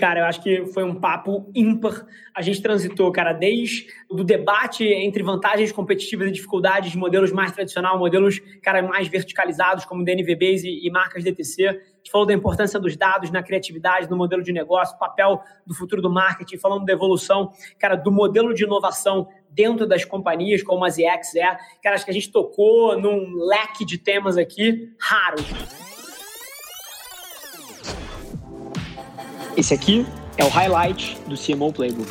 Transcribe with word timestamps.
Cara, 0.00 0.20
eu 0.20 0.24
acho 0.24 0.42
que 0.42 0.64
foi 0.72 0.82
um 0.82 0.94
papo 0.94 1.50
ímpar. 1.54 2.06
A 2.34 2.40
gente 2.40 2.62
transitou, 2.62 3.12
cara, 3.12 3.34
desde 3.34 3.86
o 4.08 4.24
debate 4.24 4.82
entre 4.82 5.22
vantagens 5.22 5.70
competitivas 5.72 6.28
e 6.28 6.32
dificuldades 6.32 6.92
de 6.92 6.96
modelos 6.96 7.30
mais 7.30 7.52
tradicionais, 7.52 7.98
modelos, 7.98 8.40
cara, 8.62 8.80
mais 8.82 9.08
verticalizados, 9.08 9.84
como 9.84 10.02
DNVBs 10.02 10.64
e, 10.64 10.86
e 10.86 10.90
marcas 10.90 11.22
DTC. 11.22 11.68
A 11.68 11.72
gente 11.72 12.10
falou 12.10 12.26
da 12.26 12.32
importância 12.32 12.80
dos 12.80 12.96
dados 12.96 13.30
na 13.30 13.42
criatividade, 13.42 14.08
no 14.08 14.16
modelo 14.16 14.42
de 14.42 14.54
negócio, 14.54 14.98
papel 14.98 15.42
do 15.66 15.74
futuro 15.74 16.00
do 16.00 16.08
marketing, 16.08 16.56
falando 16.56 16.86
da 16.86 16.94
evolução, 16.94 17.52
cara, 17.78 17.94
do 17.94 18.10
modelo 18.10 18.54
de 18.54 18.64
inovação 18.64 19.28
dentro 19.50 19.86
das 19.86 20.02
companhias, 20.02 20.62
como 20.62 20.82
a 20.82 20.88
ZX 20.88 21.34
é. 21.36 21.58
Cara, 21.82 21.94
acho 21.94 22.06
que 22.06 22.10
a 22.10 22.14
gente 22.14 22.32
tocou 22.32 22.98
num 22.98 23.34
leque 23.34 23.84
de 23.84 23.98
temas 23.98 24.38
aqui 24.38 24.94
raros. 24.98 25.79
Esse 29.60 29.74
aqui 29.74 30.06
é 30.38 30.44
o 30.44 30.48
highlight 30.48 31.18
do 31.26 31.36
CMO 31.36 31.70
Playbook. 31.70 32.08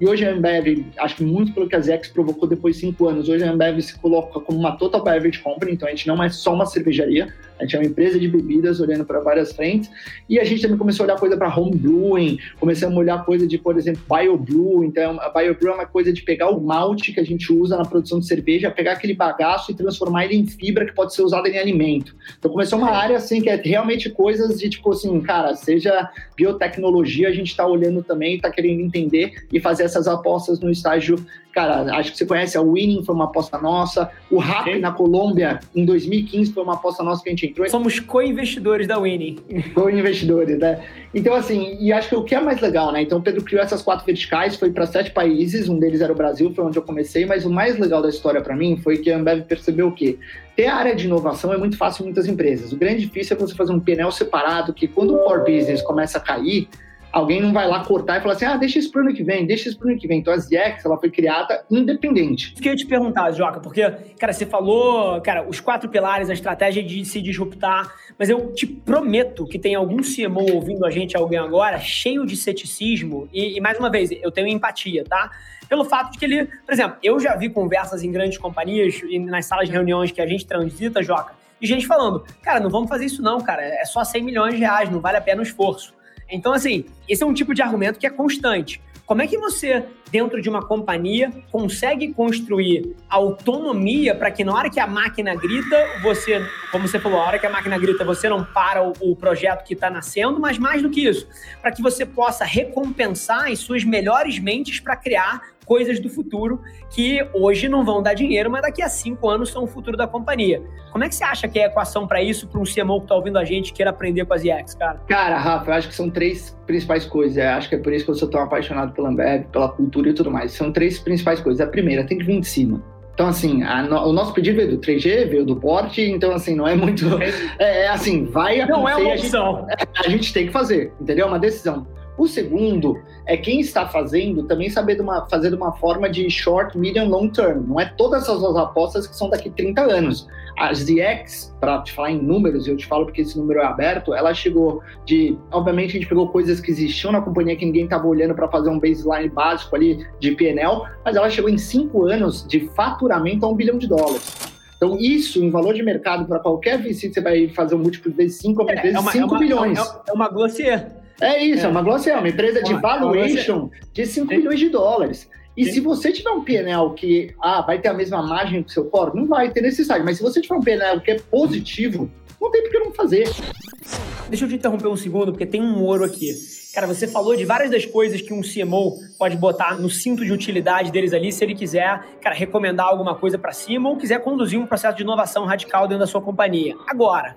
E 0.00 0.08
hoje 0.08 0.24
a 0.24 0.32
Ambev, 0.32 0.86
acho 0.96 1.16
que 1.16 1.22
muito 1.22 1.52
pelo 1.52 1.68
que 1.68 1.76
a 1.76 1.80
Zex 1.80 2.08
provocou 2.08 2.48
depois 2.48 2.76
de 2.76 2.80
cinco 2.80 3.06
anos, 3.06 3.28
hoje 3.28 3.44
a 3.44 3.52
Ambev 3.52 3.80
se 3.82 3.98
coloca 3.98 4.40
como 4.40 4.58
uma 4.58 4.72
total 4.72 5.04
beverage 5.04 5.40
company, 5.40 5.72
então 5.72 5.86
a 5.86 5.90
gente 5.90 6.08
não 6.08 6.22
é 6.22 6.30
só 6.30 6.54
uma 6.54 6.64
cervejaria, 6.64 7.28
a 7.60 7.64
gente 7.64 7.76
é 7.76 7.78
uma 7.78 7.86
empresa 7.86 8.18
de 8.18 8.26
bebidas 8.26 8.80
olhando 8.80 9.04
para 9.04 9.20
várias 9.20 9.52
frentes. 9.52 9.90
E 10.28 10.40
a 10.40 10.44
gente 10.44 10.62
também 10.62 10.78
começou 10.78 11.04
a 11.04 11.08
olhar 11.08 11.20
coisa 11.20 11.36
para 11.36 11.54
home 11.54 11.76
brewing, 11.76 12.38
começamos 12.58 12.96
a 12.96 12.98
olhar 13.00 13.24
coisa 13.24 13.46
de, 13.46 13.58
por 13.58 13.76
exemplo, 13.76 14.00
biobrew. 14.08 14.82
Então, 14.82 15.20
a 15.20 15.28
biobrew 15.28 15.72
é 15.72 15.74
uma 15.74 15.86
coisa 15.86 16.10
de 16.10 16.22
pegar 16.22 16.48
o 16.48 16.58
malte 16.58 17.12
que 17.12 17.20
a 17.20 17.24
gente 17.24 17.52
usa 17.52 17.76
na 17.76 17.84
produção 17.84 18.18
de 18.18 18.26
cerveja, 18.26 18.70
pegar 18.70 18.92
aquele 18.92 19.12
bagaço 19.12 19.70
e 19.70 19.74
transformar 19.74 20.24
ele 20.24 20.36
em 20.36 20.46
fibra 20.46 20.86
que 20.86 20.94
pode 20.94 21.14
ser 21.14 21.20
usada 21.20 21.48
em 21.50 21.58
alimento. 21.58 22.16
Então, 22.38 22.50
começou 22.50 22.78
uma 22.78 22.92
área 22.92 23.18
assim 23.18 23.42
que 23.42 23.50
é 23.50 23.56
realmente 23.56 24.08
coisas 24.08 24.58
de 24.58 24.70
tipo 24.70 24.90
assim, 24.90 25.20
cara, 25.20 25.54
seja 25.54 26.10
biotecnologia, 26.34 27.28
a 27.28 27.32
gente 27.32 27.48
está 27.48 27.66
olhando 27.66 28.02
também, 28.02 28.36
está 28.36 28.50
querendo 28.50 28.80
entender 28.80 29.34
e 29.52 29.60
fazer 29.60 29.89
essas 29.90 30.08
apostas 30.08 30.60
no 30.60 30.70
estágio 30.70 31.16
Cara, 31.52 31.96
acho 31.96 32.12
que 32.12 32.18
você 32.18 32.26
conhece 32.26 32.56
a 32.56 32.60
Winning, 32.60 33.02
foi 33.04 33.14
uma 33.14 33.24
aposta 33.24 33.58
nossa. 33.58 34.10
O 34.30 34.38
RAP 34.38 34.78
na 34.80 34.92
Colômbia, 34.92 35.58
em 35.74 35.84
2015, 35.84 36.52
foi 36.52 36.62
uma 36.62 36.74
aposta 36.74 37.02
nossa 37.02 37.22
que 37.22 37.28
a 37.28 37.32
gente 37.32 37.46
entrou. 37.46 37.68
Somos 37.68 37.98
co-investidores 37.98 38.86
da 38.86 38.98
Winning. 38.98 39.38
Co-investidores, 39.74 40.58
né? 40.58 40.80
Então, 41.12 41.34
assim, 41.34 41.76
e 41.80 41.92
acho 41.92 42.08
que 42.08 42.14
o 42.14 42.22
que 42.22 42.36
é 42.36 42.40
mais 42.40 42.60
legal, 42.60 42.92
né? 42.92 43.02
Então, 43.02 43.18
o 43.18 43.22
Pedro 43.22 43.42
criou 43.42 43.62
essas 43.62 43.82
quatro 43.82 44.06
verticais, 44.06 44.54
foi 44.56 44.70
para 44.70 44.86
sete 44.86 45.10
países, 45.10 45.68
um 45.68 45.78
deles 45.78 46.00
era 46.00 46.12
o 46.12 46.16
Brasil, 46.16 46.52
foi 46.54 46.64
onde 46.64 46.78
eu 46.78 46.82
comecei, 46.82 47.26
mas 47.26 47.44
o 47.44 47.50
mais 47.50 47.78
legal 47.78 48.00
da 48.00 48.08
história 48.08 48.40
para 48.40 48.54
mim 48.54 48.76
foi 48.76 48.98
que 48.98 49.10
a 49.10 49.16
Ambev 49.16 49.42
percebeu 49.42 49.88
o 49.88 49.92
quê? 49.92 50.18
Ter 50.54 50.66
área 50.66 50.94
de 50.94 51.06
inovação 51.06 51.52
é 51.52 51.56
muito 51.56 51.76
fácil 51.76 52.02
em 52.02 52.06
muitas 52.06 52.28
empresas. 52.28 52.72
O 52.72 52.76
grande 52.76 53.00
difícil 53.00 53.36
é 53.36 53.40
você 53.40 53.54
fazer 53.56 53.72
um 53.72 53.80
painel 53.80 54.12
separado, 54.12 54.72
que 54.72 54.86
quando 54.86 55.14
o 55.14 55.18
core 55.24 55.52
business 55.52 55.82
começa 55.82 56.18
a 56.18 56.20
cair, 56.20 56.68
alguém 57.12 57.40
não 57.40 57.52
vai 57.52 57.66
lá 57.66 57.84
cortar 57.84 58.18
e 58.18 58.20
falar 58.20 58.34
assim, 58.34 58.44
ah, 58.44 58.56
deixa 58.56 58.78
isso 58.78 58.90
pro 58.90 59.02
ano 59.02 59.14
que 59.14 59.22
vem, 59.22 59.46
deixa 59.46 59.68
isso 59.68 59.78
pro 59.78 59.88
ano 59.88 59.98
que 59.98 60.06
vem. 60.06 60.20
Então 60.20 60.32
a 60.32 60.36
ZX, 60.36 60.84
ela 60.84 60.98
foi 60.98 61.10
criada 61.10 61.64
independente. 61.70 62.52
Isso 62.52 62.62
que 62.62 62.68
eu 62.68 62.76
te 62.76 62.86
perguntar, 62.86 63.30
Joca, 63.32 63.60
porque, 63.60 63.82
cara, 64.18 64.32
você 64.32 64.46
falou, 64.46 65.20
cara, 65.20 65.46
os 65.48 65.60
quatro 65.60 65.88
pilares, 65.88 66.30
a 66.30 66.32
estratégia 66.32 66.82
de 66.82 67.04
se 67.04 67.20
disruptar, 67.20 67.92
mas 68.18 68.28
eu 68.28 68.52
te 68.52 68.66
prometo 68.66 69.46
que 69.46 69.58
tem 69.58 69.74
algum 69.74 69.98
CMO 69.98 70.54
ouvindo 70.54 70.84
a 70.86 70.90
gente, 70.90 71.16
alguém 71.16 71.38
agora, 71.38 71.78
cheio 71.78 72.24
de 72.26 72.36
ceticismo, 72.36 73.28
e, 73.32 73.56
e 73.56 73.60
mais 73.60 73.78
uma 73.78 73.90
vez, 73.90 74.10
eu 74.10 74.30
tenho 74.30 74.48
empatia, 74.48 75.04
tá? 75.04 75.30
Pelo 75.68 75.84
fato 75.84 76.12
de 76.12 76.18
que 76.18 76.24
ele, 76.24 76.46
por 76.46 76.72
exemplo, 76.72 76.96
eu 77.02 77.20
já 77.20 77.36
vi 77.36 77.48
conversas 77.48 78.02
em 78.02 78.10
grandes 78.10 78.38
companhias 78.38 79.00
e 79.08 79.18
nas 79.18 79.46
salas 79.46 79.68
de 79.68 79.72
reuniões 79.72 80.10
que 80.10 80.20
a 80.20 80.26
gente 80.26 80.44
transita, 80.44 81.02
Joca, 81.02 81.32
e 81.60 81.66
gente 81.66 81.86
falando, 81.86 82.24
cara, 82.42 82.58
não 82.58 82.70
vamos 82.70 82.88
fazer 82.88 83.04
isso 83.04 83.22
não, 83.22 83.40
cara, 83.40 83.62
é 83.62 83.84
só 83.84 84.02
100 84.02 84.22
milhões 84.22 84.54
de 84.54 84.60
reais, 84.60 84.90
não 84.90 85.00
vale 85.00 85.18
a 85.18 85.20
pena 85.20 85.40
o 85.40 85.42
esforço. 85.42 85.94
Então, 86.30 86.52
assim, 86.52 86.84
esse 87.08 87.22
é 87.22 87.26
um 87.26 87.34
tipo 87.34 87.54
de 87.54 87.62
argumento 87.62 87.98
que 87.98 88.06
é 88.06 88.10
constante. 88.10 88.80
Como 89.10 89.22
é 89.22 89.26
que 89.26 89.36
você, 89.36 89.84
dentro 90.12 90.40
de 90.40 90.48
uma 90.48 90.62
companhia, 90.62 91.32
consegue 91.50 92.14
construir 92.14 92.94
autonomia 93.08 94.14
para 94.14 94.30
que 94.30 94.44
na 94.44 94.54
hora 94.54 94.70
que 94.70 94.78
a 94.78 94.86
máquina 94.86 95.34
grita, 95.34 95.76
você, 96.00 96.40
como 96.70 96.86
você 96.86 97.00
falou, 97.00 97.18
a 97.20 97.26
hora 97.26 97.38
que 97.40 97.44
a 97.44 97.50
máquina 97.50 97.76
grita, 97.76 98.04
você 98.04 98.28
não 98.28 98.44
para 98.44 98.86
o, 98.86 98.92
o 99.00 99.16
projeto 99.16 99.64
que 99.64 99.74
está 99.74 99.90
nascendo, 99.90 100.38
mas 100.38 100.58
mais 100.58 100.80
do 100.80 100.88
que 100.88 101.08
isso, 101.08 101.26
para 101.60 101.72
que 101.72 101.82
você 101.82 102.06
possa 102.06 102.44
recompensar 102.44 103.50
as 103.50 103.58
suas 103.58 103.82
melhores 103.82 104.38
mentes 104.38 104.78
para 104.78 104.94
criar 104.94 105.42
coisas 105.70 106.00
do 106.00 106.08
futuro 106.08 106.60
que 106.90 107.24
hoje 107.32 107.68
não 107.68 107.84
vão 107.84 108.02
dar 108.02 108.12
dinheiro, 108.12 108.50
mas 108.50 108.62
daqui 108.62 108.82
a 108.82 108.88
cinco 108.88 109.28
anos 109.28 109.50
são 109.50 109.62
o 109.62 109.66
futuro 109.68 109.96
da 109.96 110.04
companhia. 110.04 110.60
Como 110.90 111.04
é 111.04 111.08
que 111.08 111.14
você 111.14 111.22
acha 111.22 111.46
que 111.46 111.60
é 111.60 111.66
a 111.66 111.66
equação 111.68 112.08
para 112.08 112.20
isso, 112.20 112.48
para 112.48 112.60
um 112.60 112.64
CMO 112.64 112.98
que 112.98 113.04
está 113.04 113.14
ouvindo 113.14 113.38
a 113.38 113.44
gente 113.44 113.72
queira 113.72 113.92
aprender 113.92 114.24
com 114.24 114.34
as 114.34 114.42
IEX, 114.42 114.74
cara? 114.74 115.00
Cara, 115.06 115.38
Rafa, 115.38 115.70
eu 115.70 115.74
acho 115.74 115.88
que 115.88 115.94
são 115.94 116.10
três 116.10 116.58
principais 116.66 117.06
coisas. 117.06 117.36
Eu 117.36 117.50
acho 117.50 117.68
que 117.68 117.76
é 117.76 117.78
por 117.78 117.92
isso 117.92 118.04
que 118.04 118.10
eu 118.10 118.16
sou 118.16 118.28
tão 118.28 118.40
apaixonado 118.40 118.92
pela 118.92 119.10
Ambev, 119.10 119.44
pela 119.52 119.68
cultura 119.68 120.08
e 120.08 120.12
tudo 120.12 120.28
mais. 120.28 120.50
São 120.50 120.72
três 120.72 120.98
principais 120.98 121.40
coisas. 121.40 121.60
A 121.60 121.70
primeira, 121.70 122.04
tem 122.04 122.18
que 122.18 122.24
vir 122.24 122.40
de 122.40 122.48
cima. 122.48 122.82
Então, 123.14 123.28
assim, 123.28 123.62
no, 123.88 124.08
o 124.08 124.12
nosso 124.12 124.34
pedido 124.34 124.56
veio 124.56 124.70
do 124.70 124.78
3G, 124.78 125.28
veio 125.28 125.44
do 125.44 125.54
porte, 125.54 126.02
então, 126.02 126.32
assim, 126.32 126.56
não 126.56 126.66
é 126.66 126.74
muito. 126.74 127.06
É, 127.60 127.82
é 127.82 127.88
assim, 127.88 128.24
vai 128.24 128.66
Não 128.66 128.88
é 128.88 128.96
uma 128.96 129.12
opção. 129.12 129.66
A 129.68 129.78
gente, 129.78 130.06
a 130.06 130.08
gente 130.08 130.32
tem 130.32 130.46
que 130.46 130.52
fazer, 130.52 130.92
entendeu? 131.00 131.26
É 131.26 131.28
uma 131.28 131.38
decisão. 131.38 131.86
O 132.20 132.28
segundo 132.28 133.00
é 133.24 133.34
quem 133.34 133.60
está 133.60 133.88
fazendo 133.88 134.42
também 134.42 134.68
saber 134.68 134.94
de 134.94 135.00
uma, 135.00 135.26
fazer 135.26 135.48
de 135.48 135.56
uma 135.56 135.72
forma 135.72 136.06
de 136.06 136.28
short, 136.28 136.76
medium, 136.76 137.08
long 137.08 137.30
term. 137.30 137.64
Não 137.66 137.80
é 137.80 137.86
todas 137.86 138.28
as 138.28 138.56
apostas 138.56 139.06
que 139.06 139.16
são 139.16 139.30
daqui 139.30 139.48
30 139.48 139.80
anos. 139.80 140.28
A 140.58 140.70
ZX, 140.70 141.56
para 141.58 141.80
te 141.80 141.94
falar 141.94 142.10
em 142.10 142.20
números, 142.20 142.68
eu 142.68 142.76
te 142.76 142.86
falo 142.86 143.06
porque 143.06 143.22
esse 143.22 143.38
número 143.38 143.60
é 143.60 143.64
aberto, 143.64 144.12
ela 144.12 144.34
chegou 144.34 144.82
de. 145.06 145.38
Obviamente, 145.50 145.92
a 145.92 145.92
gente 145.94 146.06
pegou 146.06 146.28
coisas 146.28 146.60
que 146.60 146.70
existiam 146.70 147.10
na 147.10 147.22
companhia 147.22 147.56
que 147.56 147.64
ninguém 147.64 147.84
estava 147.84 148.06
olhando 148.06 148.34
para 148.34 148.46
fazer 148.48 148.68
um 148.68 148.78
baseline 148.78 149.30
básico 149.30 149.74
ali 149.74 150.06
de 150.20 150.32
PNL, 150.32 150.82
mas 151.02 151.16
ela 151.16 151.30
chegou 151.30 151.48
em 151.48 151.56
cinco 151.56 152.04
anos 152.04 152.46
de 152.46 152.68
faturamento 152.76 153.46
a 153.46 153.48
um 153.48 153.54
bilhão 153.54 153.78
de 153.78 153.86
dólares. 153.86 154.36
Então, 154.76 154.98
isso, 154.98 155.42
em 155.42 155.48
valor 155.48 155.72
de 155.72 155.82
mercado, 155.82 156.26
para 156.26 156.38
qualquer 156.38 156.82
VC, 156.82 157.14
você 157.14 157.20
vai 157.22 157.48
fazer 157.48 157.74
um 157.76 157.78
múltiplo 157.78 158.12
vezes 158.12 158.36
5 158.36 158.70
é, 158.70 158.82
vezes 158.82 158.98
5 158.98 159.18
é 159.18 159.24
uma, 159.24 159.38
bilhões. 159.38 159.78
É, 159.78 160.10
é 160.10 160.12
uma 160.12 160.28
Glossier. 160.28 160.99
É 161.20 161.42
isso, 161.42 161.62
é, 161.62 161.66
é 161.66 161.68
uma 161.68 161.82
Glossier, 161.82 162.18
uma 162.18 162.28
empresa 162.28 162.62
de 162.62 162.74
valuation 162.74 163.70
de 163.92 164.06
5 164.06 164.26
milhões 164.26 164.58
de 164.58 164.68
dólares. 164.68 165.28
E 165.56 165.64
Sim. 165.64 165.72
se 165.72 165.80
você 165.80 166.12
tiver 166.12 166.30
um 166.30 166.42
PNL 166.42 166.94
que 166.94 167.34
ah, 167.40 167.60
vai 167.60 167.78
ter 167.78 167.88
a 167.88 167.94
mesma 167.94 168.22
margem 168.22 168.62
que 168.62 168.70
o 168.70 168.72
seu 168.72 168.84
core, 168.86 169.16
não 169.16 169.26
vai 169.26 169.50
ter 169.50 169.60
necessidade. 169.60 170.04
Mas 170.04 170.16
se 170.16 170.22
você 170.22 170.40
tiver 170.40 170.54
um 170.54 170.62
PNL 170.62 171.00
que 171.00 171.10
é 171.10 171.18
positivo, 171.18 172.10
não 172.40 172.50
tem 172.50 172.62
por 172.62 172.70
que 172.70 172.78
não 172.78 172.92
fazer. 172.92 173.28
Deixa 174.28 174.44
eu 174.44 174.48
te 174.48 174.54
interromper 174.54 174.88
um 174.88 174.96
segundo, 174.96 175.32
porque 175.32 175.44
tem 175.44 175.60
um 175.60 175.82
ouro 175.82 176.04
aqui. 176.04 176.32
Cara, 176.72 176.86
você 176.86 177.08
falou 177.08 177.36
de 177.36 177.44
várias 177.44 177.68
das 177.68 177.84
coisas 177.84 178.20
que 178.20 178.32
um 178.32 178.42
CMO 178.42 178.96
pode 179.18 179.36
botar 179.36 179.76
no 179.76 179.90
cinto 179.90 180.24
de 180.24 180.32
utilidade 180.32 180.92
deles 180.92 181.12
ali, 181.12 181.32
se 181.32 181.42
ele 181.42 181.54
quiser, 181.54 182.00
cara, 182.22 182.34
recomendar 182.34 182.86
alguma 182.86 183.16
coisa 183.16 183.36
para 183.36 183.52
cima 183.52 183.88
ou 183.88 183.96
quiser 183.96 184.20
conduzir 184.20 184.58
um 184.58 184.66
processo 184.66 184.96
de 184.96 185.02
inovação 185.02 185.44
radical 185.44 185.88
dentro 185.88 185.98
da 185.98 186.06
sua 186.06 186.22
companhia. 186.22 186.76
Agora, 186.86 187.36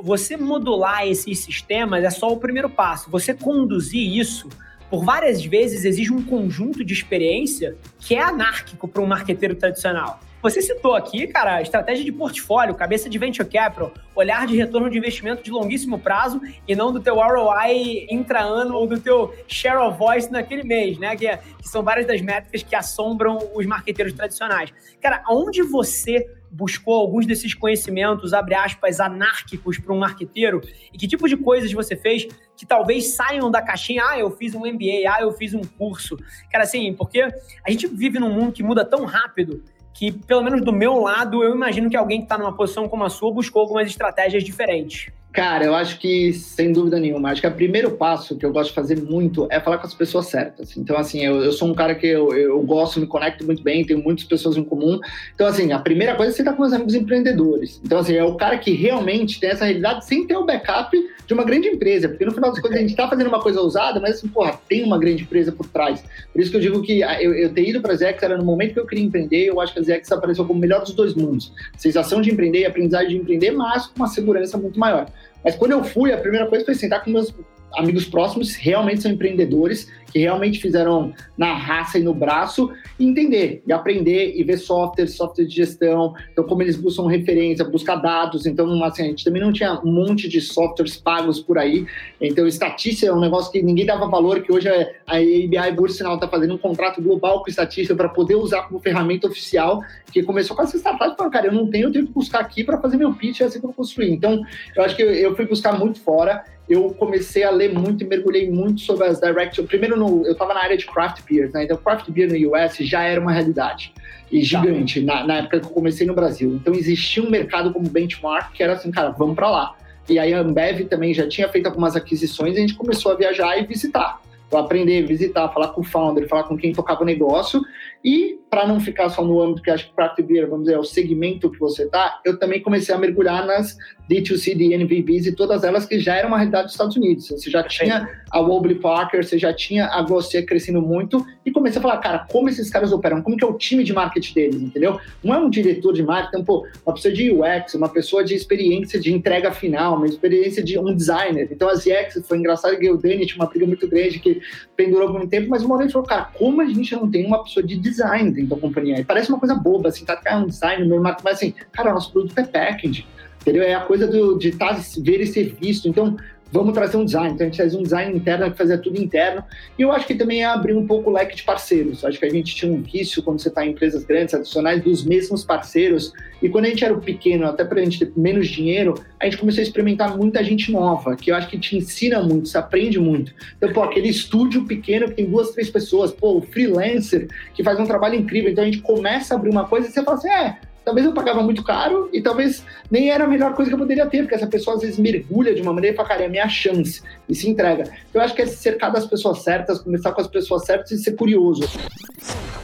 você 0.00 0.36
modular 0.36 1.06
esses 1.06 1.40
sistemas 1.40 2.04
é 2.04 2.10
só 2.10 2.28
o 2.28 2.36
primeiro 2.36 2.68
passo. 2.68 3.10
Você 3.10 3.34
conduzir 3.34 4.16
isso 4.16 4.48
por 4.90 5.04
várias 5.04 5.44
vezes 5.44 5.84
exige 5.84 6.12
um 6.12 6.22
conjunto 6.22 6.84
de 6.84 6.92
experiência 6.92 7.76
que 7.98 8.14
é 8.14 8.22
anárquico 8.22 8.86
para 8.86 9.02
um 9.02 9.06
marqueteiro 9.06 9.54
tradicional. 9.54 10.20
Você 10.44 10.60
citou 10.60 10.94
aqui, 10.94 11.26
cara, 11.26 11.62
estratégia 11.62 12.04
de 12.04 12.12
portfólio, 12.12 12.74
cabeça 12.74 13.08
de 13.08 13.16
venture 13.16 13.48
capital, 13.48 13.94
olhar 14.14 14.46
de 14.46 14.54
retorno 14.54 14.90
de 14.90 14.98
investimento 14.98 15.42
de 15.42 15.50
longuíssimo 15.50 15.98
prazo 15.98 16.38
e 16.68 16.76
não 16.76 16.92
do 16.92 17.00
teu 17.00 17.14
ROI 17.14 18.06
intra-ano 18.10 18.74
ou 18.74 18.86
do 18.86 19.00
teu 19.00 19.34
share 19.48 19.78
of 19.78 19.96
voice 19.96 20.30
naquele 20.30 20.62
mês, 20.62 20.98
né? 20.98 21.16
Que, 21.16 21.28
é, 21.28 21.38
que 21.38 21.66
são 21.66 21.82
várias 21.82 22.06
das 22.06 22.20
métricas 22.20 22.62
que 22.62 22.76
assombram 22.76 23.38
os 23.54 23.64
marqueteiros 23.64 24.12
tradicionais. 24.12 24.70
Cara, 25.00 25.22
aonde 25.24 25.62
você 25.62 26.28
buscou 26.50 26.94
alguns 26.94 27.24
desses 27.24 27.54
conhecimentos, 27.54 28.34
abre 28.34 28.54
aspas, 28.54 29.00
anárquicos 29.00 29.78
para 29.78 29.94
um 29.94 29.98
marqueteiro? 29.98 30.60
E 30.92 30.98
que 30.98 31.08
tipo 31.08 31.26
de 31.26 31.38
coisas 31.38 31.72
você 31.72 31.96
fez 31.96 32.28
que 32.54 32.66
talvez 32.66 33.14
saiam 33.14 33.50
da 33.50 33.62
caixinha? 33.62 34.04
Ah, 34.06 34.18
eu 34.18 34.30
fiz 34.30 34.54
um 34.54 34.60
MBA, 34.60 35.08
ah, 35.08 35.22
eu 35.22 35.32
fiz 35.32 35.54
um 35.54 35.62
curso. 35.62 36.18
Cara, 36.52 36.64
assim, 36.64 36.92
porque 36.92 37.22
a 37.22 37.70
gente 37.70 37.86
vive 37.86 38.18
num 38.18 38.30
mundo 38.30 38.52
que 38.52 38.62
muda 38.62 38.84
tão 38.84 39.06
rápido 39.06 39.64
que, 39.94 40.10
pelo 40.10 40.42
menos 40.42 40.60
do 40.60 40.72
meu 40.72 40.98
lado, 41.00 41.42
eu 41.42 41.54
imagino 41.54 41.88
que 41.88 41.96
alguém 41.96 42.18
que 42.18 42.24
está 42.24 42.36
numa 42.36 42.52
posição 42.52 42.88
como 42.88 43.04
a 43.04 43.08
sua 43.08 43.32
buscou 43.32 43.62
algumas 43.62 43.86
estratégias 43.86 44.42
diferentes. 44.42 45.12
Cara, 45.34 45.64
eu 45.64 45.74
acho 45.74 45.98
que, 45.98 46.32
sem 46.32 46.72
dúvida 46.72 47.00
nenhuma, 47.00 47.30
acho 47.30 47.40
que 47.40 47.46
o 47.48 47.50
primeiro 47.50 47.90
passo 47.90 48.36
que 48.36 48.46
eu 48.46 48.52
gosto 48.52 48.68
de 48.68 48.76
fazer 48.76 49.02
muito 49.02 49.48
é 49.50 49.58
falar 49.58 49.78
com 49.78 49.86
as 49.88 49.92
pessoas 49.92 50.26
certas. 50.26 50.76
Então, 50.76 50.96
assim, 50.96 51.24
eu, 51.26 51.42
eu 51.42 51.50
sou 51.50 51.68
um 51.68 51.74
cara 51.74 51.92
que 51.92 52.06
eu, 52.06 52.32
eu 52.32 52.62
gosto, 52.62 53.00
me 53.00 53.06
conecto 53.08 53.44
muito 53.44 53.60
bem, 53.60 53.84
tenho 53.84 54.00
muitas 54.00 54.24
pessoas 54.24 54.56
em 54.56 54.62
comum. 54.62 55.00
Então, 55.34 55.48
assim, 55.48 55.72
a 55.72 55.80
primeira 55.80 56.14
coisa 56.14 56.30
é 56.30 56.34
você 56.36 56.42
estar 56.42 56.52
com 56.52 56.62
os 56.62 56.72
amigos 56.72 56.94
empreendedores. 56.94 57.80
Então, 57.84 57.98
assim, 57.98 58.14
é 58.14 58.22
o 58.22 58.36
cara 58.36 58.58
que 58.58 58.70
realmente 58.74 59.40
tem 59.40 59.50
essa 59.50 59.64
realidade 59.64 60.06
sem 60.06 60.24
ter 60.24 60.36
o 60.36 60.44
backup 60.44 60.96
de 61.26 61.34
uma 61.34 61.42
grande 61.42 61.66
empresa. 61.66 62.08
Porque 62.08 62.24
no 62.24 62.30
final 62.30 62.50
das 62.50 62.60
contas 62.60 62.76
a 62.76 62.80
gente 62.80 62.90
está 62.90 63.08
fazendo 63.08 63.26
uma 63.26 63.40
coisa 63.40 63.60
ousada, 63.60 63.98
mas, 63.98 64.18
assim, 64.18 64.28
porra, 64.28 64.56
tem 64.68 64.84
uma 64.84 65.00
grande 65.00 65.24
empresa 65.24 65.50
por 65.50 65.66
trás. 65.66 66.04
Por 66.32 66.40
isso 66.40 66.52
que 66.52 66.58
eu 66.58 66.60
digo 66.60 66.80
que 66.80 67.00
eu, 67.00 67.34
eu 67.34 67.52
ter 67.52 67.68
ido 67.68 67.80
para 67.80 67.92
a 67.92 67.96
Zex 67.96 68.22
era 68.22 68.38
no 68.38 68.44
momento 68.44 68.74
que 68.74 68.78
eu 68.78 68.86
queria 68.86 69.04
empreender, 69.04 69.46
eu 69.46 69.60
acho 69.60 69.72
que 69.72 69.80
a 69.80 69.82
Zex 69.82 70.12
apareceu 70.12 70.44
como 70.44 70.60
o 70.60 70.62
melhor 70.62 70.82
dos 70.82 70.94
dois 70.94 71.12
mundos. 71.12 71.52
Sensação 71.76 72.22
de 72.22 72.30
empreender 72.30 72.60
e 72.60 72.66
aprendizagem 72.66 73.08
de 73.08 73.16
empreender, 73.16 73.50
mas 73.50 73.88
com 73.88 73.96
uma 73.96 74.06
segurança 74.06 74.56
muito 74.56 74.78
maior. 74.78 75.08
Mas 75.44 75.54
quando 75.54 75.72
eu 75.72 75.84
fui, 75.84 76.12
a 76.12 76.18
primeira 76.18 76.46
coisa 76.46 76.64
foi 76.64 76.74
sentar 76.74 77.04
com 77.04 77.10
meus 77.10 77.32
amigos 77.72 78.06
próximos 78.06 78.54
realmente 78.54 79.02
são 79.02 79.10
empreendedores 79.10 79.90
que 80.14 80.20
realmente 80.20 80.60
fizeram 80.60 81.12
na 81.36 81.54
raça 81.54 81.98
e 81.98 82.02
no 82.02 82.14
braço, 82.14 82.70
e 83.00 83.04
entender, 83.04 83.64
e 83.66 83.72
aprender, 83.72 84.34
e 84.36 84.44
ver 84.44 84.58
software, 84.58 85.08
software 85.08 85.44
de 85.44 85.56
gestão, 85.56 86.14
então 86.32 86.44
como 86.44 86.62
eles 86.62 86.76
buscam 86.76 87.08
referência, 87.08 87.64
buscar 87.64 87.96
dados, 87.96 88.46
então 88.46 88.82
assim, 88.84 89.02
a 89.02 89.06
gente 89.06 89.24
também 89.24 89.42
não 89.42 89.52
tinha 89.52 89.80
um 89.84 89.90
monte 89.90 90.28
de 90.28 90.40
softwares 90.40 90.96
pagos 90.96 91.40
por 91.40 91.58
aí, 91.58 91.84
então 92.20 92.46
estatística 92.46 93.10
é 93.10 93.12
um 93.12 93.18
negócio 93.18 93.50
que 93.50 93.60
ninguém 93.60 93.84
dava 93.84 94.06
valor, 94.06 94.40
que 94.40 94.52
hoje 94.52 94.68
é, 94.68 94.94
a 95.04 95.16
ABI 95.16 95.72
Bursinal 95.74 96.14
está 96.14 96.28
fazendo 96.28 96.54
um 96.54 96.58
contrato 96.58 97.02
global 97.02 97.42
com 97.42 97.50
estatística 97.50 97.96
para 97.96 98.08
poder 98.08 98.36
usar 98.36 98.62
como 98.68 98.78
ferramenta 98.78 99.26
oficial, 99.26 99.82
que 100.12 100.22
começou 100.22 100.54
com 100.54 100.62
essa 100.62 100.76
startup, 100.76 101.16
falando, 101.16 101.32
cara, 101.32 101.46
eu 101.48 101.52
não 101.52 101.68
tenho, 101.68 101.88
eu 101.88 101.92
tenho 101.92 102.06
que 102.06 102.12
buscar 102.12 102.38
aqui 102.38 102.62
para 102.62 102.80
fazer 102.80 102.96
meu 102.96 103.12
pitch, 103.14 103.40
é 103.40 103.46
assim 103.46 103.58
que 103.58 103.66
eu 103.66 103.72
construir. 103.72 104.12
Então, 104.12 104.40
eu 104.76 104.84
acho 104.84 104.94
que 104.94 105.02
eu, 105.02 105.10
eu 105.12 105.34
fui 105.34 105.44
buscar 105.44 105.76
muito 105.76 106.00
fora, 106.00 106.44
eu 106.68 106.90
comecei 106.94 107.42
a 107.42 107.50
ler 107.50 107.72
muito 107.72 108.02
e 108.02 108.06
mergulhei 108.06 108.50
muito 108.50 108.80
sobre 108.80 109.06
as 109.06 109.20
direct. 109.20 109.62
Primeiro, 109.64 109.96
no, 109.96 110.24
eu 110.24 110.32
estava 110.32 110.54
na 110.54 110.60
área 110.60 110.76
de 110.76 110.86
craft 110.86 111.22
beers, 111.28 111.52
né? 111.52 111.64
Então, 111.64 111.76
craft 111.76 112.10
beer 112.10 112.28
no 112.28 112.52
US 112.52 112.76
já 112.78 113.02
era 113.02 113.20
uma 113.20 113.32
realidade 113.32 113.92
e 114.32 114.40
tá. 114.40 114.44
gigante 114.44 115.04
tá. 115.04 115.14
na, 115.14 115.26
na, 115.26 115.36
época 115.38 115.60
que 115.60 115.66
eu 115.66 115.70
comecei 115.70 116.06
no 116.06 116.14
Brasil. 116.14 116.54
Então, 116.54 116.74
existia 116.74 117.22
um 117.22 117.28
mercado 117.28 117.72
como 117.72 117.88
benchmark 117.88 118.52
que 118.52 118.62
era 118.62 118.72
assim, 118.72 118.90
cara, 118.90 119.10
vamos 119.10 119.34
para 119.34 119.50
lá. 119.50 119.74
E 120.08 120.18
aí 120.18 120.32
a 120.32 120.40
Ambev 120.40 120.86
também 120.86 121.12
já 121.14 121.28
tinha 121.28 121.48
feito 121.48 121.66
algumas 121.66 121.96
aquisições 121.96 122.54
e 122.54 122.58
a 122.58 122.60
gente 122.60 122.74
começou 122.74 123.12
a 123.12 123.14
viajar 123.14 123.58
e 123.58 123.66
visitar. 123.66 124.20
Então, 124.46 124.58
aprender, 124.58 125.02
visitar, 125.02 125.48
falar 125.48 125.68
com 125.68 125.80
o 125.80 125.84
founder, 125.84 126.28
falar 126.28 126.44
com 126.44 126.56
quem 126.56 126.72
tocava 126.72 127.02
o 127.02 127.06
negócio 127.06 127.60
e 128.04 128.38
para 128.54 128.68
não 128.68 128.78
ficar 128.78 129.08
só 129.08 129.24
no 129.24 129.42
âmbito 129.42 129.62
que 129.62 129.70
acho 129.70 129.88
que 129.88 129.94
craft 129.96 130.22
beer, 130.22 130.48
vamos 130.48 130.66
dizer, 130.66 130.76
é 130.76 130.78
o 130.78 130.84
segmento 130.84 131.50
que 131.50 131.58
você 131.58 131.88
tá, 131.88 132.20
eu 132.24 132.38
também 132.38 132.62
comecei 132.62 132.94
a 132.94 132.98
mergulhar 132.98 133.44
nas 133.44 133.76
D2C, 134.08 134.54
DNVBs 134.54 135.26
e 135.26 135.32
todas 135.32 135.64
elas 135.64 135.86
que 135.86 135.98
já 135.98 136.14
eram 136.14 136.28
uma 136.28 136.36
realidade 136.36 136.64
dos 136.64 136.74
Estados 136.74 136.94
Unidos. 136.94 137.26
Você 137.28 137.50
já 137.50 137.64
tinha 137.64 138.08
a 138.30 138.38
Wobbly 138.38 138.76
Parker, 138.76 139.24
você 139.24 139.38
já 139.38 139.52
tinha 139.52 139.86
a 139.86 140.02
Glossier 140.02 140.44
crescendo 140.44 140.80
muito 140.80 141.24
e 141.44 141.50
comecei 141.50 141.78
a 141.78 141.82
falar, 141.82 141.98
cara, 141.98 142.26
como 142.30 142.48
esses 142.48 142.70
caras 142.70 142.92
operam? 142.92 143.22
Como 143.22 143.36
que 143.36 143.42
é 143.42 143.46
o 143.46 143.54
time 143.54 143.82
de 143.82 143.92
marketing 143.92 144.34
deles, 144.34 144.62
entendeu? 144.62 145.00
Não 145.22 145.34
é 145.34 145.38
um 145.38 145.50
diretor 145.50 145.92
de 145.92 146.02
marketing, 146.02 146.28
então, 146.28 146.44
pô, 146.44 146.66
uma 146.86 146.94
pessoa 146.94 147.12
de 147.12 147.32
UX, 147.32 147.74
uma 147.74 147.88
pessoa 147.88 148.22
de 148.22 148.34
experiência 148.34 149.00
de 149.00 149.12
entrega 149.12 149.50
final, 149.50 149.96
uma 149.96 150.06
experiência 150.06 150.62
de 150.62 150.78
um 150.78 150.94
designer. 150.94 151.48
Então, 151.50 151.68
as 151.68 151.86
UX, 151.86 152.22
foi 152.28 152.38
engraçado 152.38 152.78
que 152.78 152.88
o 152.88 152.96
Dani 152.98 153.26
tinha 153.26 153.42
uma 153.42 153.50
briga 153.50 153.66
muito 153.66 153.88
grande 153.88 154.18
que 154.18 154.40
pendurou 154.76 155.10
por 155.10 155.22
um 155.22 155.26
tempo, 155.26 155.48
mas 155.48 155.64
uma 155.64 155.78
vez 155.78 155.90
falou, 155.90 156.06
cara, 156.06 156.30
como 156.34 156.60
a 156.60 156.66
gente 156.66 156.94
não 156.94 157.10
tem 157.10 157.26
uma 157.26 157.42
pessoa 157.42 157.66
de 157.66 157.76
design 157.76 157.93
dentro 158.32 158.54
da 158.54 158.56
companhia? 158.56 159.00
E 159.00 159.04
parece 159.04 159.28
uma 159.28 159.38
coisa 159.38 159.54
boba, 159.54 159.88
assim, 159.88 160.04
tá, 160.04 160.20
é 160.24 160.36
um 160.36 160.46
design, 160.46 160.86
mas 160.98 161.36
assim, 161.36 161.54
cara, 161.72 161.92
nosso 161.92 162.12
produto 162.12 162.38
é 162.38 162.44
packaging 162.44 163.06
entendeu? 163.44 163.62
É 163.62 163.74
a 163.74 163.80
coisa 163.80 164.06
do, 164.06 164.38
de 164.38 164.52
tá, 164.52 164.72
ver 164.98 165.20
e 165.20 165.26
ser 165.26 165.54
visto. 165.60 165.86
Então, 165.86 166.16
vamos 166.50 166.72
trazer 166.72 166.96
um 166.96 167.04
design. 167.04 167.34
Então, 167.34 167.46
a 167.46 167.50
gente 167.50 167.58
faz 167.58 167.74
um 167.74 167.82
design 167.82 168.16
interno 168.16 168.50
que 168.50 168.56
fazia 168.56 168.78
tudo 168.78 169.00
interno. 169.00 169.42
E 169.78 169.82
eu 169.82 169.90
acho 169.90 170.06
que 170.06 170.14
também 170.14 170.42
é 170.42 170.46
abrir 170.46 170.74
um 170.74 170.86
pouco 170.86 171.10
o 171.10 171.12
leque 171.12 171.36
de 171.36 171.42
parceiros. 171.42 172.04
Acho 172.04 172.18
que 172.18 172.24
a 172.24 172.30
gente 172.30 172.54
tinha 172.54 172.70
um 172.70 172.80
vício, 172.80 173.22
quando 173.22 173.40
você 173.40 173.48
está 173.48 173.66
em 173.66 173.70
empresas 173.70 174.04
grandes, 174.04 174.34
adicionais, 174.34 174.82
dos 174.82 175.04
mesmos 175.04 175.44
parceiros. 175.44 176.12
E 176.42 176.48
quando 176.48 176.66
a 176.66 176.68
gente 176.68 176.84
era 176.84 176.94
pequeno, 176.96 177.46
até 177.46 177.64
para 177.64 177.80
a 177.80 177.84
gente 177.84 177.98
ter 177.98 178.12
menos 178.16 178.48
dinheiro, 178.48 178.94
a 179.18 179.24
gente 179.24 179.38
começou 179.38 179.60
a 179.60 179.64
experimentar 179.64 180.16
muita 180.16 180.44
gente 180.44 180.70
nova, 180.70 181.16
que 181.16 181.30
eu 181.30 181.34
acho 181.34 181.48
que 181.48 181.58
te 181.58 181.76
ensina 181.76 182.22
muito, 182.22 182.48
você 182.48 182.58
aprende 182.58 182.98
muito. 182.98 183.32
Então, 183.56 183.72
pô, 183.72 183.82
aquele 183.82 184.08
estúdio 184.08 184.64
pequeno 184.64 185.08
que 185.08 185.14
tem 185.14 185.26
duas, 185.26 185.50
três 185.50 185.70
pessoas, 185.70 186.12
pô, 186.12 186.38
o 186.38 186.40
freelancer 186.40 187.28
que 187.54 187.64
faz 187.64 187.78
um 187.80 187.86
trabalho 187.86 188.14
incrível. 188.14 188.50
Então, 188.50 188.62
a 188.62 188.66
gente 188.66 188.80
começa 188.80 189.34
a 189.34 189.36
abrir 189.36 189.50
uma 189.50 189.66
coisa 189.66 189.88
e 189.88 189.90
você 189.90 190.02
fala 190.04 190.16
assim, 190.16 190.28
é 190.28 190.58
talvez 190.84 191.06
eu 191.06 191.12
pagava 191.12 191.42
muito 191.42 191.62
caro 191.62 192.08
e 192.12 192.20
talvez 192.20 192.64
nem 192.90 193.10
era 193.10 193.24
a 193.24 193.26
melhor 193.26 193.54
coisa 193.54 193.70
que 193.70 193.74
eu 193.74 193.78
poderia 193.78 194.06
ter, 194.06 194.22
porque 194.22 194.34
essa 194.34 194.46
pessoa 194.46 194.76
às 194.76 194.82
vezes 194.82 194.98
mergulha 194.98 195.54
de 195.54 195.62
uma 195.62 195.72
maneira 195.72 195.94
e 195.94 195.96
fala, 195.96 196.08
cara, 196.08 196.22
é 196.22 196.26
a 196.26 196.28
minha 196.28 196.48
chance, 196.48 197.02
e 197.28 197.34
se 197.34 197.48
entrega. 197.48 197.90
Eu 198.12 198.20
acho 198.20 198.34
que 198.34 198.42
é 198.42 198.46
cercar 198.46 198.92
das 198.92 199.06
pessoas 199.06 199.42
certas, 199.42 199.80
começar 199.80 200.12
com 200.12 200.20
as 200.20 200.26
pessoas 200.26 200.64
certas 200.64 200.90
e 200.90 200.98
ser 200.98 201.12
curioso. 201.12 201.62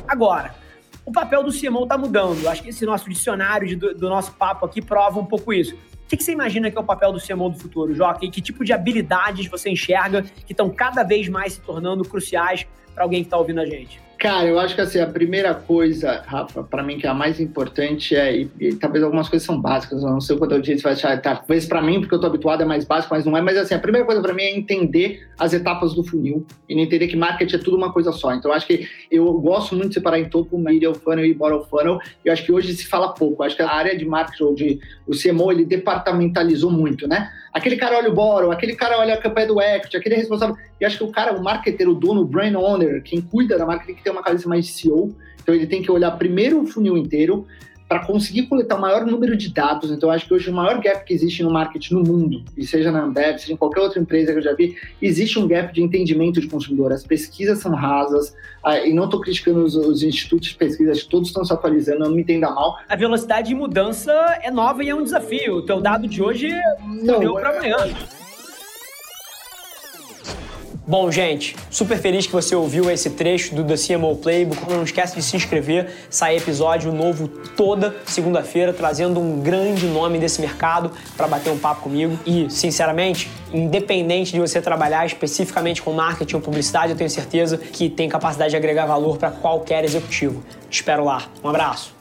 Agora, 0.07 0.55
o 1.05 1.13
papel 1.13 1.43
do 1.43 1.51
CMO 1.53 1.85
está 1.85 1.97
mudando. 1.97 2.47
Acho 2.47 2.63
que 2.63 2.69
esse 2.69 2.85
nosso 2.85 3.09
dicionário 3.09 3.77
do, 3.77 3.95
do, 3.95 4.09
nosso 4.09 4.33
papo 4.33 4.67
aqui 4.67 4.83
prova 4.83 5.19
um 5.19 5.25
pouco 5.25 5.53
isso. 5.53 5.75
O 5.75 6.09
que, 6.11 6.17
que, 6.17 6.25
você 6.25 6.33
imagina 6.33 6.71
que 6.71 6.77
é 6.77 6.81
o 6.81 6.85
papel 6.85 7.13
do 7.13 7.21
CMO 7.21 7.51
do 7.51 7.59
futuro, 7.59 7.95
Joca? 7.95 8.25
E 8.25 8.31
que 8.31 8.41
tipo 8.41 8.65
de 8.65 8.73
habilidades 8.73 9.47
você 9.47 9.71
enxerga 9.71 10.23
que 10.23 10.53
estão 10.53 10.69
cada 10.69 11.03
vez 11.03 11.29
mais 11.29 11.55
se 11.55 11.61
tornando 11.61 12.05
cruciais 12.05 12.67
para 12.95 13.05
alguém 13.05 13.23
que 13.23 13.29
está 13.29 13.39
ouvindo 13.39 13.61
a 13.61 13.67
gente? 13.67 14.01
Cara, 14.21 14.47
eu 14.47 14.61
acho 14.61 14.75
que 14.75 14.83
assim, 14.83 15.01
a 15.01 15.07
primeira 15.07 15.55
coisa, 15.55 16.23
Rafa, 16.27 16.63
para 16.63 16.83
mim 16.83 16.99
que 16.99 17.07
é 17.07 17.09
a 17.09 17.15
mais 17.15 17.41
importante 17.41 18.15
é, 18.15 18.37
e, 18.37 18.51
e, 18.61 18.75
talvez 18.75 19.03
algumas 19.03 19.31
coisas 19.31 19.47
são 19.47 19.59
básicas, 19.59 20.03
eu 20.03 20.11
não 20.11 20.21
sei 20.21 20.37
quanto 20.37 20.53
eu 20.53 20.61
disse, 20.61 20.83
vai 20.83 20.93
achar, 20.93 21.19
talvez 21.23 21.65
para 21.65 21.81
mim, 21.81 22.01
porque 22.01 22.15
eu 22.15 22.21
tô 22.21 22.27
habituado, 22.27 22.61
é 22.61 22.67
mais 22.67 22.85
básico, 22.85 23.15
mas 23.15 23.25
não 23.25 23.35
é, 23.35 23.41
mas 23.41 23.57
assim, 23.57 23.75
a 23.75 23.79
primeira 23.79 24.07
coisa 24.07 24.21
para 24.21 24.35
mim 24.35 24.43
é 24.43 24.55
entender 24.55 25.27
as 25.39 25.55
etapas 25.55 25.95
do 25.95 26.05
funil 26.05 26.47
e 26.69 26.79
entender 26.79 27.09
que 27.09 27.17
marketing 27.17 27.57
é 27.57 27.59
tudo 27.61 27.79
uma 27.79 27.95
coisa 27.95 28.13
só. 28.13 28.35
Então, 28.35 28.51
eu 28.51 28.55
acho 28.55 28.67
que 28.67 28.87
eu 29.11 29.33
gosto 29.41 29.75
muito 29.75 29.89
de 29.89 29.95
separar 29.95 30.19
em 30.19 30.29
topo, 30.29 30.59
middle 30.59 30.95
funnel 30.95 31.25
e 31.25 31.33
bottom 31.33 31.65
funnel, 31.65 31.99
e 32.23 32.29
eu 32.29 32.33
acho 32.35 32.45
que 32.45 32.53
hoje 32.53 32.75
se 32.75 32.87
fala 32.87 33.15
pouco, 33.15 33.43
eu 33.43 33.47
acho 33.47 33.57
que 33.57 33.63
a 33.63 33.73
área 33.73 33.97
de 33.97 34.05
marketing, 34.05 34.45
ou 34.45 34.55
de, 34.55 34.79
o 35.07 35.13
CMO, 35.13 35.51
ele 35.51 35.65
departamentalizou 35.65 36.71
muito, 36.71 37.09
né? 37.09 37.31
Aquele 37.55 37.77
cara 37.77 37.97
olha 37.97 38.11
o 38.11 38.15
bottom, 38.15 38.53
aquele 38.53 38.77
cara 38.77 38.99
olha 38.99 39.15
a 39.15 39.17
campanha 39.17 39.47
do 39.47 39.61
equity, 39.61 39.97
aquele 39.97 40.15
é 40.15 40.19
responsável, 40.19 40.57
e 40.79 40.85
acho 40.85 40.99
que 40.99 41.05
o 41.05 41.11
cara, 41.11 41.33
o 41.33 41.43
marketer, 41.43 41.89
o 41.89 41.95
dono, 41.95 42.21
o 42.21 42.25
brand 42.25 42.55
owner, 42.55 43.03
quem 43.03 43.21
cuida 43.21 43.59
da 43.59 43.67
marca, 43.67 43.87
tem 43.87 43.95
que 43.95 44.03
ter 44.03 44.10
uma 44.13 44.23
cabeça 44.23 44.49
mais 44.49 44.67
de 44.67 44.73
CEO. 44.73 45.15
Então 45.43 45.55
ele 45.55 45.67
tem 45.67 45.83
que 45.83 45.91
olhar 45.91 46.11
primeiro 46.13 46.61
o 46.61 46.67
funil 46.67 46.97
inteiro 46.97 47.47
para 47.91 48.07
conseguir 48.07 48.45
coletar 48.45 48.77
o 48.77 48.81
maior 48.81 49.05
número 49.05 49.37
de 49.37 49.53
dados. 49.53 49.91
Então 49.91 50.13
acho 50.13 50.25
que 50.25 50.33
hoje 50.33 50.49
o 50.49 50.55
maior 50.55 50.81
gap 50.81 51.05
que 51.05 51.13
existe 51.13 51.43
no 51.43 51.51
marketing 51.51 51.95
no 51.95 52.05
mundo, 52.05 52.45
e 52.57 52.65
seja 52.65 52.93
na 52.93 53.03
Ambev, 53.03 53.37
seja 53.37 53.53
em 53.53 53.57
qualquer 53.57 53.81
outra 53.81 53.99
empresa 53.99 54.31
que 54.31 54.39
eu 54.39 54.43
já 54.43 54.55
vi, 54.55 54.77
existe 55.03 55.41
um 55.41 55.49
gap 55.49 55.75
de 55.75 55.83
entendimento 55.83 56.41
de 56.41 56.47
consumidor. 56.47 56.93
As 56.93 57.03
pesquisas 57.03 57.59
são 57.59 57.75
rasas, 57.75 58.33
ah, 58.63 58.79
e 58.79 58.95
não 58.95 59.07
estou 59.07 59.21
criticando 59.21 59.65
os, 59.65 59.75
os, 59.75 60.05
institutos 60.05 60.51
de 60.51 60.55
pesquisa, 60.55 60.93
acho 60.93 61.03
que 61.03 61.11
todos 61.11 61.31
estão 61.31 61.45
se 61.45 61.53
atualizando, 61.53 62.05
não 62.05 62.13
me 62.13 62.23
entenda 62.23 62.49
mal. 62.49 62.79
A 62.89 62.95
velocidade 62.95 63.49
de 63.49 63.57
mudança 63.57 64.13
é 64.41 64.53
nova 64.53 64.85
e 64.85 64.89
é 64.89 64.95
um 64.95 65.03
desafio. 65.03 65.57
O 65.57 65.63
teu 65.63 65.81
dado 65.81 66.07
de 66.07 66.23
hoje 66.23 66.49
não 67.03 67.19
deu 67.19 67.35
para 67.35 67.51
amanhã. 67.51 67.77
Bom, 70.91 71.09
gente, 71.09 71.55
super 71.71 71.97
feliz 71.99 72.27
que 72.27 72.33
você 72.33 72.53
ouviu 72.53 72.91
esse 72.91 73.11
trecho 73.11 73.55
do 73.55 73.63
The 73.63 73.77
CMO 73.77 74.17
Playbook. 74.17 74.69
Não 74.69 74.83
esquece 74.83 75.15
de 75.15 75.23
se 75.23 75.37
inscrever, 75.37 75.89
sai 76.11 76.37
episódio 76.37 76.91
novo 76.91 77.29
toda 77.29 77.95
segunda-feira, 78.05 78.73
trazendo 78.73 79.21
um 79.21 79.39
grande 79.39 79.87
nome 79.87 80.19
desse 80.19 80.41
mercado 80.41 80.91
para 81.17 81.29
bater 81.29 81.53
um 81.53 81.59
papo 81.61 81.83
comigo. 81.83 82.19
E, 82.27 82.51
sinceramente, 82.51 83.31
independente 83.53 84.33
de 84.33 84.41
você 84.41 84.61
trabalhar 84.61 85.07
especificamente 85.07 85.81
com 85.81 85.93
marketing 85.93 86.35
ou 86.35 86.41
publicidade, 86.41 86.91
eu 86.91 86.99
tenho 86.99 87.09
certeza 87.09 87.57
que 87.57 87.89
tem 87.89 88.09
capacidade 88.09 88.51
de 88.51 88.57
agregar 88.57 88.87
valor 88.87 89.17
para 89.17 89.31
qualquer 89.31 89.85
executivo. 89.85 90.43
Te 90.69 90.81
espero 90.81 91.05
lá. 91.05 91.23
Um 91.45 91.51
abraço. 91.51 92.00